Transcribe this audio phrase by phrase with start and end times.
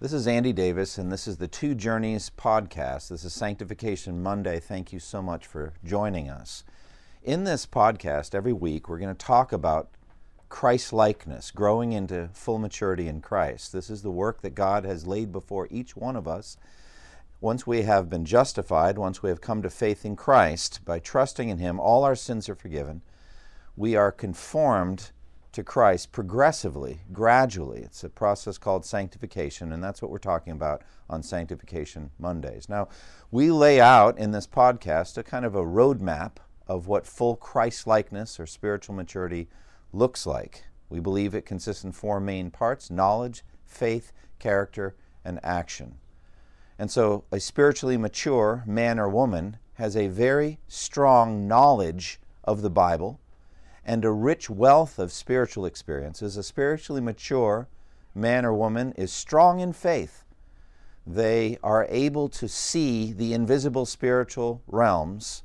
[0.00, 3.08] This is Andy Davis, and this is the Two Journeys podcast.
[3.08, 4.60] This is Sanctification Monday.
[4.60, 6.62] Thank you so much for joining us.
[7.24, 9.90] In this podcast, every week, we're going to talk about
[10.48, 13.72] Christ likeness, growing into full maturity in Christ.
[13.72, 16.56] This is the work that God has laid before each one of us.
[17.40, 21.48] Once we have been justified, once we have come to faith in Christ, by trusting
[21.48, 23.02] in Him, all our sins are forgiven.
[23.74, 25.10] We are conformed
[25.58, 27.80] to Christ progressively, gradually.
[27.80, 32.68] It's a process called sanctification, and that's what we're talking about on Sanctification Mondays.
[32.68, 32.86] Now,
[33.32, 36.36] we lay out in this podcast a kind of a roadmap
[36.68, 39.48] of what full Christ likeness or spiritual maturity
[39.92, 40.62] looks like.
[40.90, 44.94] We believe it consists in four main parts knowledge, faith, character,
[45.24, 45.96] and action.
[46.78, 52.70] And so, a spiritually mature man or woman has a very strong knowledge of the
[52.70, 53.18] Bible
[53.88, 57.66] and a rich wealth of spiritual experiences, a spiritually mature
[58.14, 60.24] man or woman is strong in faith.
[61.06, 65.42] They are able to see the invisible spiritual realms,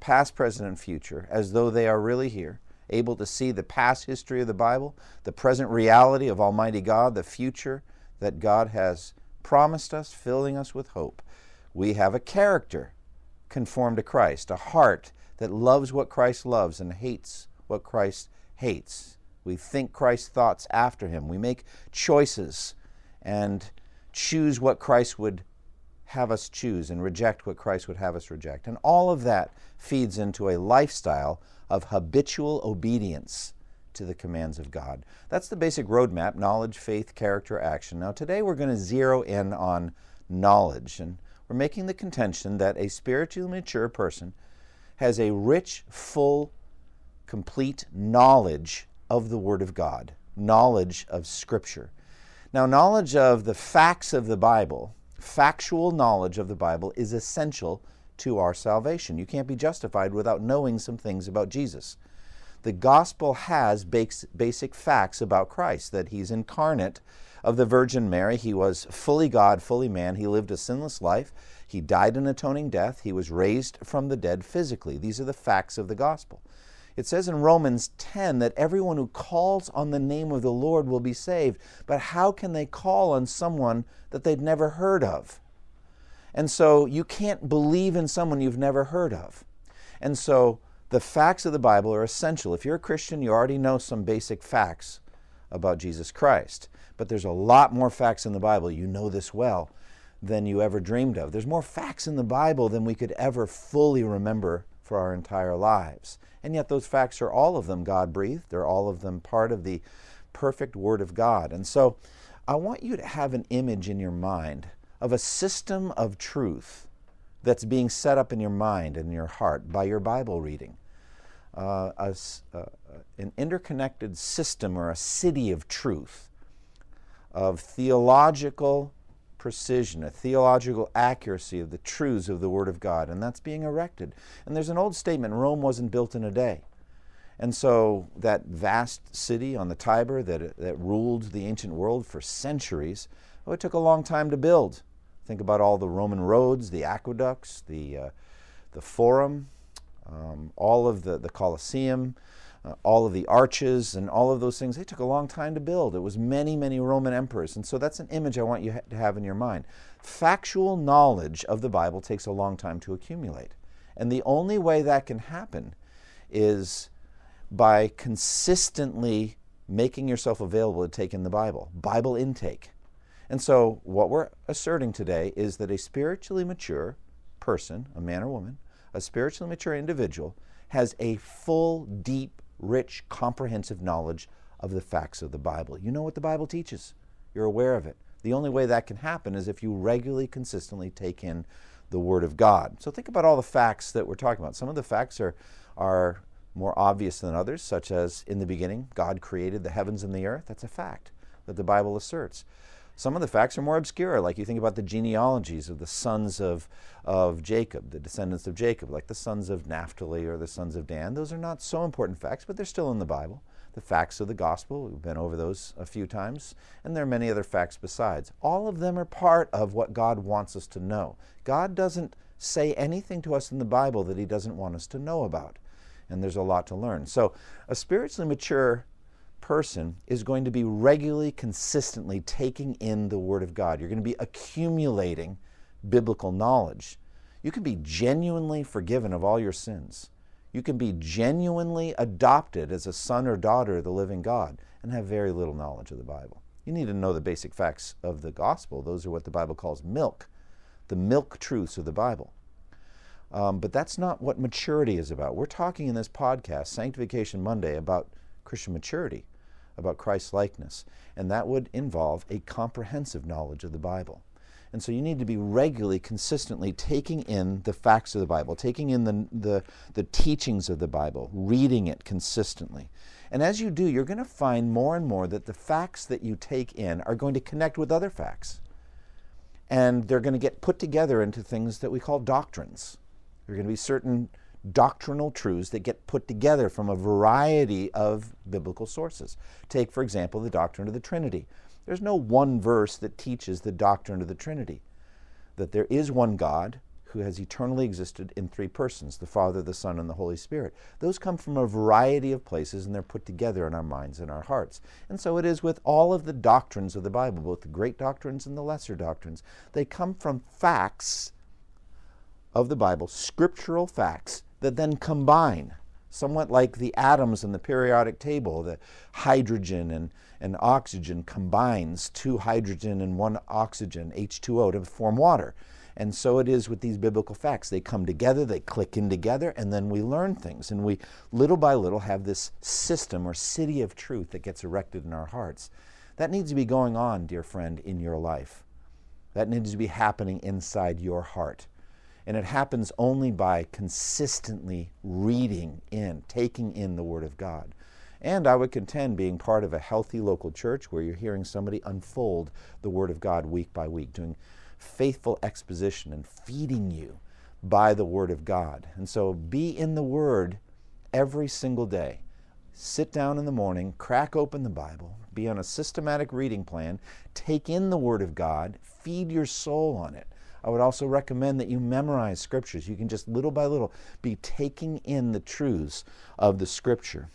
[0.00, 2.58] past, present, and future, as though they are really here,
[2.90, 7.14] able to see the past history of the Bible, the present reality of Almighty God,
[7.14, 7.84] the future
[8.18, 9.14] that God has
[9.44, 11.22] promised us, filling us with hope.
[11.72, 12.92] We have a character
[13.48, 19.18] conformed to Christ, a heart that loves what Christ loves and hates what Christ hates.
[19.44, 21.28] We think Christ's thoughts after him.
[21.28, 22.74] We make choices
[23.22, 23.70] and
[24.12, 25.42] choose what Christ would
[26.06, 28.66] have us choose and reject what Christ would have us reject.
[28.66, 33.52] And all of that feeds into a lifestyle of habitual obedience
[33.94, 35.04] to the commands of God.
[35.28, 37.98] That's the basic roadmap knowledge, faith, character, action.
[37.98, 39.92] Now, today we're going to zero in on
[40.28, 41.00] knowledge.
[41.00, 44.32] And we're making the contention that a spiritually mature person
[44.96, 46.52] has a rich, full
[47.26, 51.90] complete knowledge of the Word of God, knowledge of Scripture.
[52.52, 57.82] Now, knowledge of the facts of the Bible, factual knowledge of the Bible, is essential
[58.18, 59.18] to our salvation.
[59.18, 61.96] You can't be justified without knowing some things about Jesus.
[62.62, 67.00] The gospel has basic facts about Christ that he's incarnate
[67.42, 68.36] of the Virgin Mary.
[68.36, 70.16] He was fully God, fully man.
[70.16, 71.34] He lived a sinless life.
[71.66, 73.00] He died an atoning death.
[73.02, 74.96] He was raised from the dead physically.
[74.96, 76.40] These are the facts of the gospel.
[76.96, 80.86] It says in Romans 10 that everyone who calls on the name of the Lord
[80.86, 81.58] will be saved.
[81.86, 85.40] But how can they call on someone that they'd never heard of?
[86.34, 89.44] And so you can't believe in someone you've never heard of.
[90.00, 90.60] And so
[90.90, 92.54] the facts of the Bible are essential.
[92.54, 95.00] If you're a Christian, you already know some basic facts
[95.50, 96.68] about Jesus Christ.
[96.96, 98.70] But there's a lot more facts in the Bible.
[98.70, 99.70] You know this well
[100.22, 101.32] than you ever dreamed of.
[101.32, 105.56] There's more facts in the Bible than we could ever fully remember for our entire
[105.56, 106.18] lives.
[106.42, 109.50] And yet, those facts are all of them God breathed, they're all of them part
[109.50, 109.80] of the
[110.32, 111.52] perfect Word of God.
[111.52, 111.96] And so,
[112.46, 114.68] I want you to have an image in your mind
[115.00, 116.86] of a system of truth
[117.42, 120.76] that's being set up in your mind and your heart by your Bible reading.
[121.54, 122.14] Uh, a,
[122.52, 122.64] uh,
[123.16, 126.28] an interconnected system or a city of truth,
[127.32, 128.92] of theological
[129.44, 133.62] precision, a theological accuracy of the truths of the Word of God, and that's being
[133.62, 134.14] erected.
[134.46, 136.62] And there's an old statement Rome wasn't built in a day.
[137.38, 142.22] And so that vast city on the Tiber that, that ruled the ancient world for
[142.22, 143.06] centuries,
[143.44, 144.80] well, it took a long time to build.
[145.26, 148.08] Think about all the Roman roads, the aqueducts, the, uh,
[148.72, 149.50] the Forum,
[150.06, 152.14] um, all of the, the Colosseum,
[152.64, 155.54] uh, all of the arches and all of those things, they took a long time
[155.54, 155.94] to build.
[155.94, 157.56] It was many, many Roman emperors.
[157.56, 159.66] And so that's an image I want you ha- to have in your mind.
[159.98, 163.54] Factual knowledge of the Bible takes a long time to accumulate.
[163.96, 165.74] And the only way that can happen
[166.30, 166.88] is
[167.50, 169.36] by consistently
[169.68, 172.70] making yourself available to take in the Bible, Bible intake.
[173.28, 176.96] And so, what we're asserting today is that a spiritually mature
[177.40, 178.58] person, a man or woman,
[178.92, 180.36] a spiritually mature individual,
[180.68, 184.28] has a full, deep rich, comprehensive knowledge
[184.60, 185.78] of the facts of the Bible.
[185.78, 186.94] You know what the Bible teaches,
[187.34, 187.96] you're aware of it.
[188.22, 191.44] The only way that can happen is if you regularly, consistently take in
[191.90, 192.78] the Word of God.
[192.80, 194.56] So think about all the facts that we're talking about.
[194.56, 195.34] Some of the facts are,
[195.76, 196.22] are
[196.54, 200.26] more obvious than others, such as in the beginning, God created the heavens and the
[200.26, 200.44] earth.
[200.46, 201.10] That's a fact
[201.46, 202.44] that the Bible asserts.
[202.96, 205.86] Some of the facts are more obscure, like you think about the genealogies of the
[205.86, 206.68] sons of,
[207.04, 210.86] of Jacob, the descendants of Jacob, like the sons of Naphtali or the sons of
[210.86, 211.14] Dan.
[211.14, 213.42] Those are not so important facts, but they're still in the Bible.
[213.72, 216.54] The facts of the gospel, we've been over those a few times,
[216.84, 218.30] and there are many other facts besides.
[218.40, 221.16] All of them are part of what God wants us to know.
[221.42, 225.00] God doesn't say anything to us in the Bible that He doesn't want us to
[225.00, 225.58] know about,
[226.08, 227.06] and there's a lot to learn.
[227.06, 227.32] So,
[227.66, 228.84] a spiritually mature
[229.44, 233.78] person is going to be regularly, consistently taking in the Word of God.
[233.78, 235.36] You're going to be accumulating
[235.86, 236.98] biblical knowledge.
[237.42, 240.08] You can be genuinely forgiven of all your sins.
[240.54, 244.90] You can be genuinely adopted as a son or daughter of the living God and
[244.92, 246.42] have very little knowledge of the Bible.
[246.64, 248.80] You need to know the basic facts of the gospel.
[248.80, 250.26] Those are what the Bible calls milk,
[250.88, 252.32] the milk truths of the Bible.
[253.30, 255.36] Um, but that's not what maturity is about.
[255.36, 258.08] We're talking in this podcast, Sanctification Monday, about
[258.44, 259.26] Christian maturity,
[259.76, 260.84] about Christ's likeness.
[261.16, 264.22] And that would involve a comprehensive knowledge of the Bible.
[264.72, 268.56] And so you need to be regularly, consistently taking in the facts of the Bible,
[268.56, 272.88] taking in the, the, the teachings of the Bible, reading it consistently.
[273.30, 276.24] And as you do, you're going to find more and more that the facts that
[276.24, 278.60] you take in are going to connect with other facts.
[279.70, 282.98] And they're going to get put together into things that we call doctrines.
[283.46, 284.28] There are going to be certain
[284.72, 289.36] doctrinal truths that get put together from a variety of biblical sources.
[289.68, 291.46] Take, for example, the doctrine of the Trinity.
[291.86, 294.82] There's no one verse that teaches the doctrine of the Trinity,
[295.56, 296.80] that there is one God
[297.14, 300.74] who has eternally existed in three persons the Father, the Son, and the Holy Spirit.
[300.98, 304.30] Those come from a variety of places and they're put together in our minds and
[304.32, 304.80] our hearts.
[305.08, 307.98] And so it is with all of the doctrines of the Bible, both the great
[307.98, 309.44] doctrines and the lesser doctrines.
[309.74, 311.32] They come from facts
[312.52, 315.74] of the Bible, scriptural facts that then combine,
[316.08, 318.78] somewhat like the atoms in the periodic table, the
[319.12, 325.54] hydrogen and, and oxygen combines two hydrogen and one oxygen, H2O, to form water.
[325.98, 327.68] And so it is with these biblical facts.
[327.68, 330.70] They come together, they click in together, and then we learn things.
[330.70, 330.98] And we,
[331.30, 335.26] little by little, have this system or city of truth that gets erected in our
[335.26, 335.68] hearts.
[336.16, 338.64] That needs to be going on, dear friend, in your life.
[339.34, 341.66] That needs to be happening inside your heart.
[342.26, 347.74] And it happens only by consistently reading in, taking in the Word of God.
[348.20, 351.82] And I would contend being part of a healthy local church where you're hearing somebody
[351.84, 354.36] unfold the Word of God week by week, doing
[354.78, 357.18] faithful exposition and feeding you
[357.62, 358.86] by the Word of God.
[358.96, 360.58] And so be in the Word
[361.12, 362.20] every single day.
[362.72, 366.98] Sit down in the morning, crack open the Bible, be on a systematic reading plan,
[367.34, 370.26] take in the Word of God, feed your soul on it.
[370.64, 372.88] I would also recommend that you memorize scriptures.
[372.88, 376.04] You can just little by little be taking in the truths
[376.38, 377.28] of the scripture.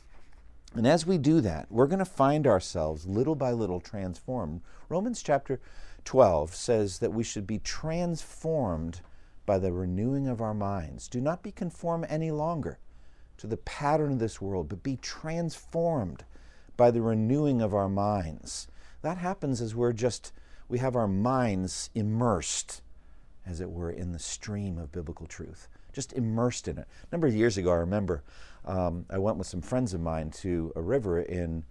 [0.74, 4.62] And as we do that, we're going to find ourselves little by little transformed.
[4.88, 5.60] Romans chapter
[6.06, 9.02] 12 says that we should be transformed
[9.46, 11.08] by the renewing of our minds.
[11.08, 12.80] Do not be conformed any longer
[13.38, 16.24] to the pattern of this world, but be transformed
[16.78, 18.68] by the renewing of our minds.
[19.04, 20.34] That happens as we're just,
[20.68, 22.82] we have our minds immersed
[23.50, 26.88] as it were, in the stream of biblical truth, just immersed in it.
[26.88, 28.24] A number of years ago, I remember
[28.66, 31.64] um, I went with some friends of mine to a river in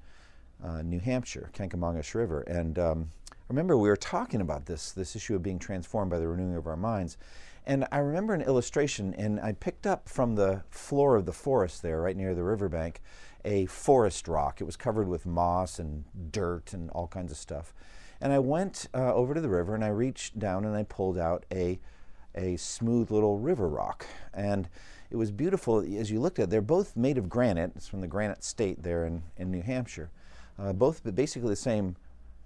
[0.63, 5.17] uh, New Hampshire, Kancamagus River, and um, I remember we were talking about this, this
[5.17, 7.17] issue of being transformed by the renewing of our minds.
[7.65, 11.83] And I remember an illustration, and I picked up from the floor of the forest
[11.83, 13.03] there, right near the riverbank,
[13.45, 14.61] a forest rock.
[14.61, 17.75] It was covered with moss and dirt and all kinds of stuff.
[18.20, 21.19] And I went uh, over to the river and I reached down and I pulled
[21.19, 21.79] out a,
[22.35, 24.06] a smooth little river rock.
[24.35, 24.69] And
[25.11, 26.50] it was beautiful as you looked at it.
[26.50, 27.73] They're both made of granite.
[27.76, 30.11] It's from the Granite State there in, in New Hampshire.
[30.59, 31.96] Uh, both basically the same,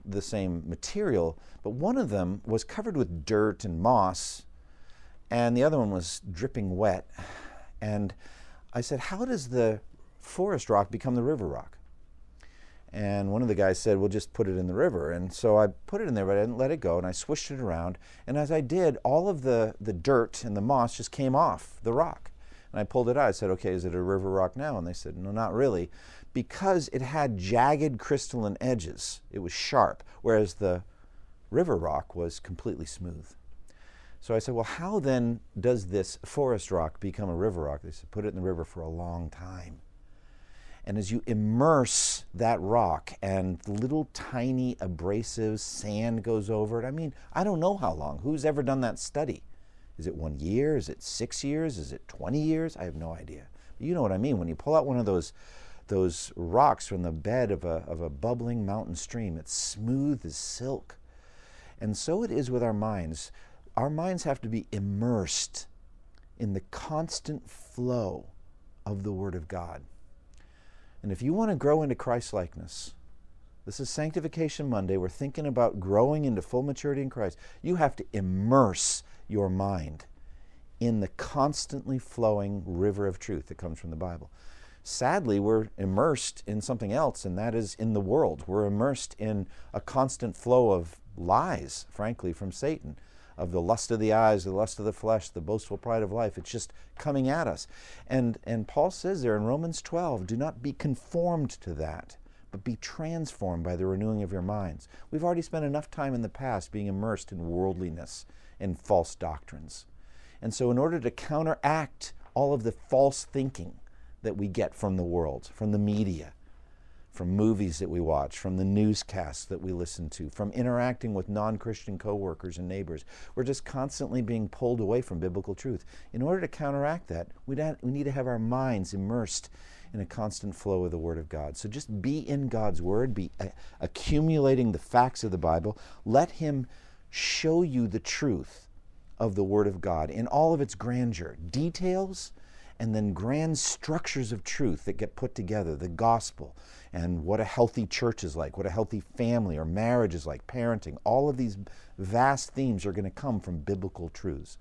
[0.05, 4.45] the same material, but one of them was covered with dirt and moss,
[5.31, 7.09] and the other one was dripping wet.
[7.81, 8.15] And
[8.75, 9.81] I said, How does the
[10.21, 11.79] forest rock become the river rock?
[12.93, 15.13] And one of the guys said, We'll just put it in the river.
[15.13, 16.99] And so I put it in there, but I didn't let it go.
[16.99, 17.97] And I swished it around.
[18.27, 21.81] And as I did, all of the, the dirt and the moss just came off
[21.83, 22.31] the rock.
[22.73, 23.29] And I pulled it out.
[23.29, 24.77] I said, Okay, is it a river rock now?
[24.77, 25.91] And they said, No, not really.
[26.35, 30.83] Because it had jagged crystalline edges, it was sharp, whereas the
[31.51, 33.29] river rock was completely smooth.
[34.21, 37.81] So I said, Well, how then does this forest rock become a river rock?
[37.83, 39.82] They said, Put it in the river for a long time.
[40.85, 46.91] And as you immerse that rock and little tiny abrasive sand goes over it, I
[46.91, 48.19] mean, I don't know how long.
[48.19, 49.43] Who's ever done that study?
[49.97, 50.77] Is it one year?
[50.77, 51.79] Is it six years?
[51.79, 52.77] Is it 20 years?
[52.77, 53.47] I have no idea.
[53.79, 54.39] But you know what I mean.
[54.39, 55.33] When you pull out one of those,
[55.87, 60.37] those rocks from the bed of a, of a bubbling mountain stream, it's smooth as
[60.37, 60.97] silk.
[61.81, 63.31] And so it is with our minds.
[63.77, 65.67] Our minds have to be immersed
[66.39, 68.27] in the constant flow
[68.85, 69.83] of the Word of God.
[71.03, 72.95] And if you want to grow into Christ likeness,
[73.65, 74.97] this is Sanctification Monday.
[74.97, 77.37] We're thinking about growing into full maturity in Christ.
[77.61, 80.05] You have to immerse your mind
[80.81, 84.31] in the constantly flowing river of truth that comes from the Bible.
[84.85, 88.43] sadly, we're immersed in something else, and that is in the world.
[88.49, 92.97] We're immersed in a constant flow of lies, frankly, from Satan,
[93.37, 96.13] of the lust of the eyes, the lust of the flesh, the boastful pride of
[96.13, 96.39] life.
[96.39, 97.67] It's just coming at us.
[98.07, 102.17] And, and Paul says there in Romans 12, do not be conformed to that,
[102.51, 104.89] but be transformed by the renewing of your minds.
[105.11, 108.27] We've already spent enough time in the past being immersed in worldliness
[108.61, 109.87] and false doctrines.
[110.41, 113.75] And so, in order to counteract all of the false thinking
[114.23, 116.33] that we get from the world, from the media,
[117.13, 121.29] from movies that we watch, from the newscasts that we listen to, from interacting with
[121.29, 123.05] non Christian coworkers and neighbors.
[123.35, 125.85] We're just constantly being pulled away from biblical truth.
[126.15, 129.51] In order to counteract that, we need to have our minds immersed
[129.93, 131.57] in a constant flow of the Word of God.
[131.57, 135.77] So just be in God's Word, be uh, accumulating the facts of the Bible.
[136.07, 136.67] Let Him
[137.11, 138.69] show you the truth
[139.19, 141.37] of the Word of God in all of its grandeur.
[141.51, 142.33] Details
[142.83, 146.57] and then grand structures of truth that get put together the gospel
[146.93, 150.45] and what a healthy church is like, what a healthy family or marriage is like,
[150.49, 150.97] parenting.
[151.05, 151.57] All of these
[151.97, 154.59] vast themes are going to come from biblical truths.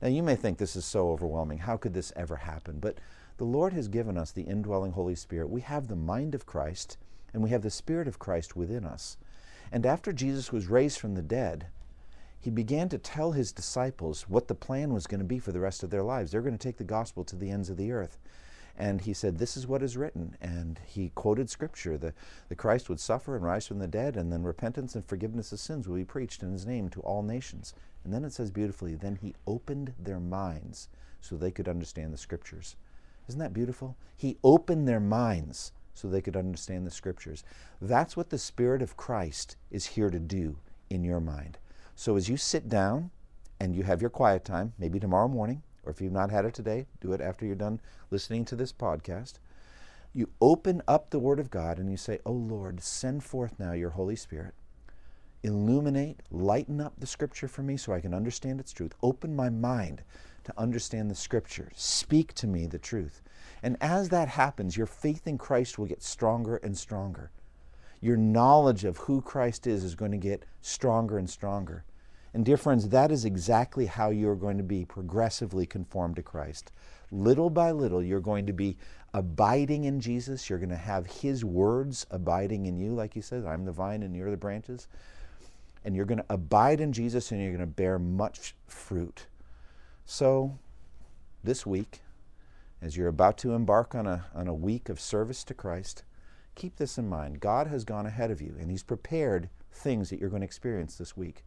[0.00, 1.58] Now, you may think this is so overwhelming.
[1.58, 2.78] How could this ever happen?
[2.78, 2.98] But
[3.38, 5.50] the Lord has given us the indwelling Holy Spirit.
[5.50, 6.96] We have the mind of Christ
[7.32, 9.16] and we have the Spirit of Christ within us.
[9.72, 11.66] And after Jesus was raised from the dead,
[12.44, 15.60] he began to tell his disciples what the plan was going to be for the
[15.60, 16.30] rest of their lives.
[16.30, 18.18] They're going to take the gospel to the ends of the earth.
[18.76, 20.36] And he said, This is what is written.
[20.42, 22.12] And he quoted scripture the,
[22.50, 25.58] the Christ would suffer and rise from the dead, and then repentance and forgiveness of
[25.58, 27.72] sins will be preached in his name to all nations.
[28.04, 30.90] And then it says beautifully, Then he opened their minds
[31.22, 32.76] so they could understand the scriptures.
[33.26, 33.96] Isn't that beautiful?
[34.18, 37.42] He opened their minds so they could understand the scriptures.
[37.80, 40.58] That's what the Spirit of Christ is here to do
[40.90, 41.56] in your mind.
[41.96, 43.10] So as you sit down
[43.60, 46.54] and you have your quiet time, maybe tomorrow morning, or if you've not had it
[46.54, 49.34] today, do it after you're done listening to this podcast.
[50.12, 53.72] You open up the Word of God and you say, Oh Lord, send forth now
[53.72, 54.54] your Holy Spirit.
[55.42, 58.94] Illuminate, lighten up the Scripture for me so I can understand its truth.
[59.02, 60.02] Open my mind
[60.44, 61.70] to understand the Scripture.
[61.74, 63.22] Speak to me the truth.
[63.62, 67.30] And as that happens, your faith in Christ will get stronger and stronger
[68.04, 71.86] your knowledge of who Christ is is going to get stronger and stronger.
[72.34, 76.70] And, dear friends, that is exactly how you're going to be progressively conformed to Christ.
[77.10, 78.76] Little by little, you're going to be
[79.14, 80.50] abiding in Jesus.
[80.50, 84.02] You're going to have His words abiding in you, like He says, I'm the vine
[84.02, 84.86] and you're the branches.
[85.82, 89.28] And you're going to abide in Jesus and you're going to bear much fruit.
[90.04, 90.58] So,
[91.42, 92.00] this week,
[92.82, 96.04] as you're about to embark on a, on a week of service to Christ,
[96.54, 97.40] keep this in mind.
[97.40, 100.96] God has gone ahead of you, and He's prepared things that you're going to experience
[100.96, 101.44] this week.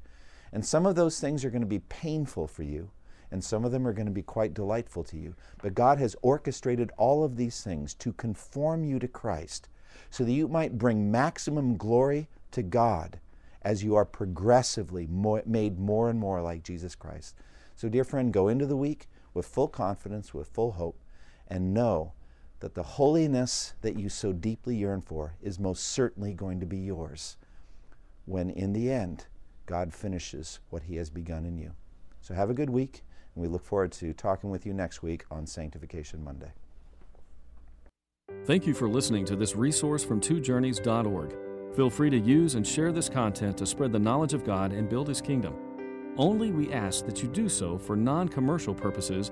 [0.51, 2.91] And some of those things are going to be painful for you,
[3.31, 5.35] and some of them are going to be quite delightful to you.
[5.61, 9.69] But God has orchestrated all of these things to conform you to Christ
[10.09, 13.19] so that you might bring maximum glory to God
[13.61, 17.35] as you are progressively more, made more and more like Jesus Christ.
[17.75, 20.99] So, dear friend, go into the week with full confidence, with full hope,
[21.47, 22.13] and know
[22.59, 26.77] that the holiness that you so deeply yearn for is most certainly going to be
[26.77, 27.37] yours
[28.25, 29.27] when, in the end,
[29.65, 31.73] God finishes what He has begun in you.
[32.21, 33.03] So, have a good week,
[33.35, 36.51] and we look forward to talking with you next week on Sanctification Monday.
[38.45, 41.35] Thank you for listening to this resource from twojourneys.org.
[41.75, 44.89] Feel free to use and share this content to spread the knowledge of God and
[44.89, 45.55] build His kingdom.
[46.17, 49.31] Only we ask that you do so for non commercial purposes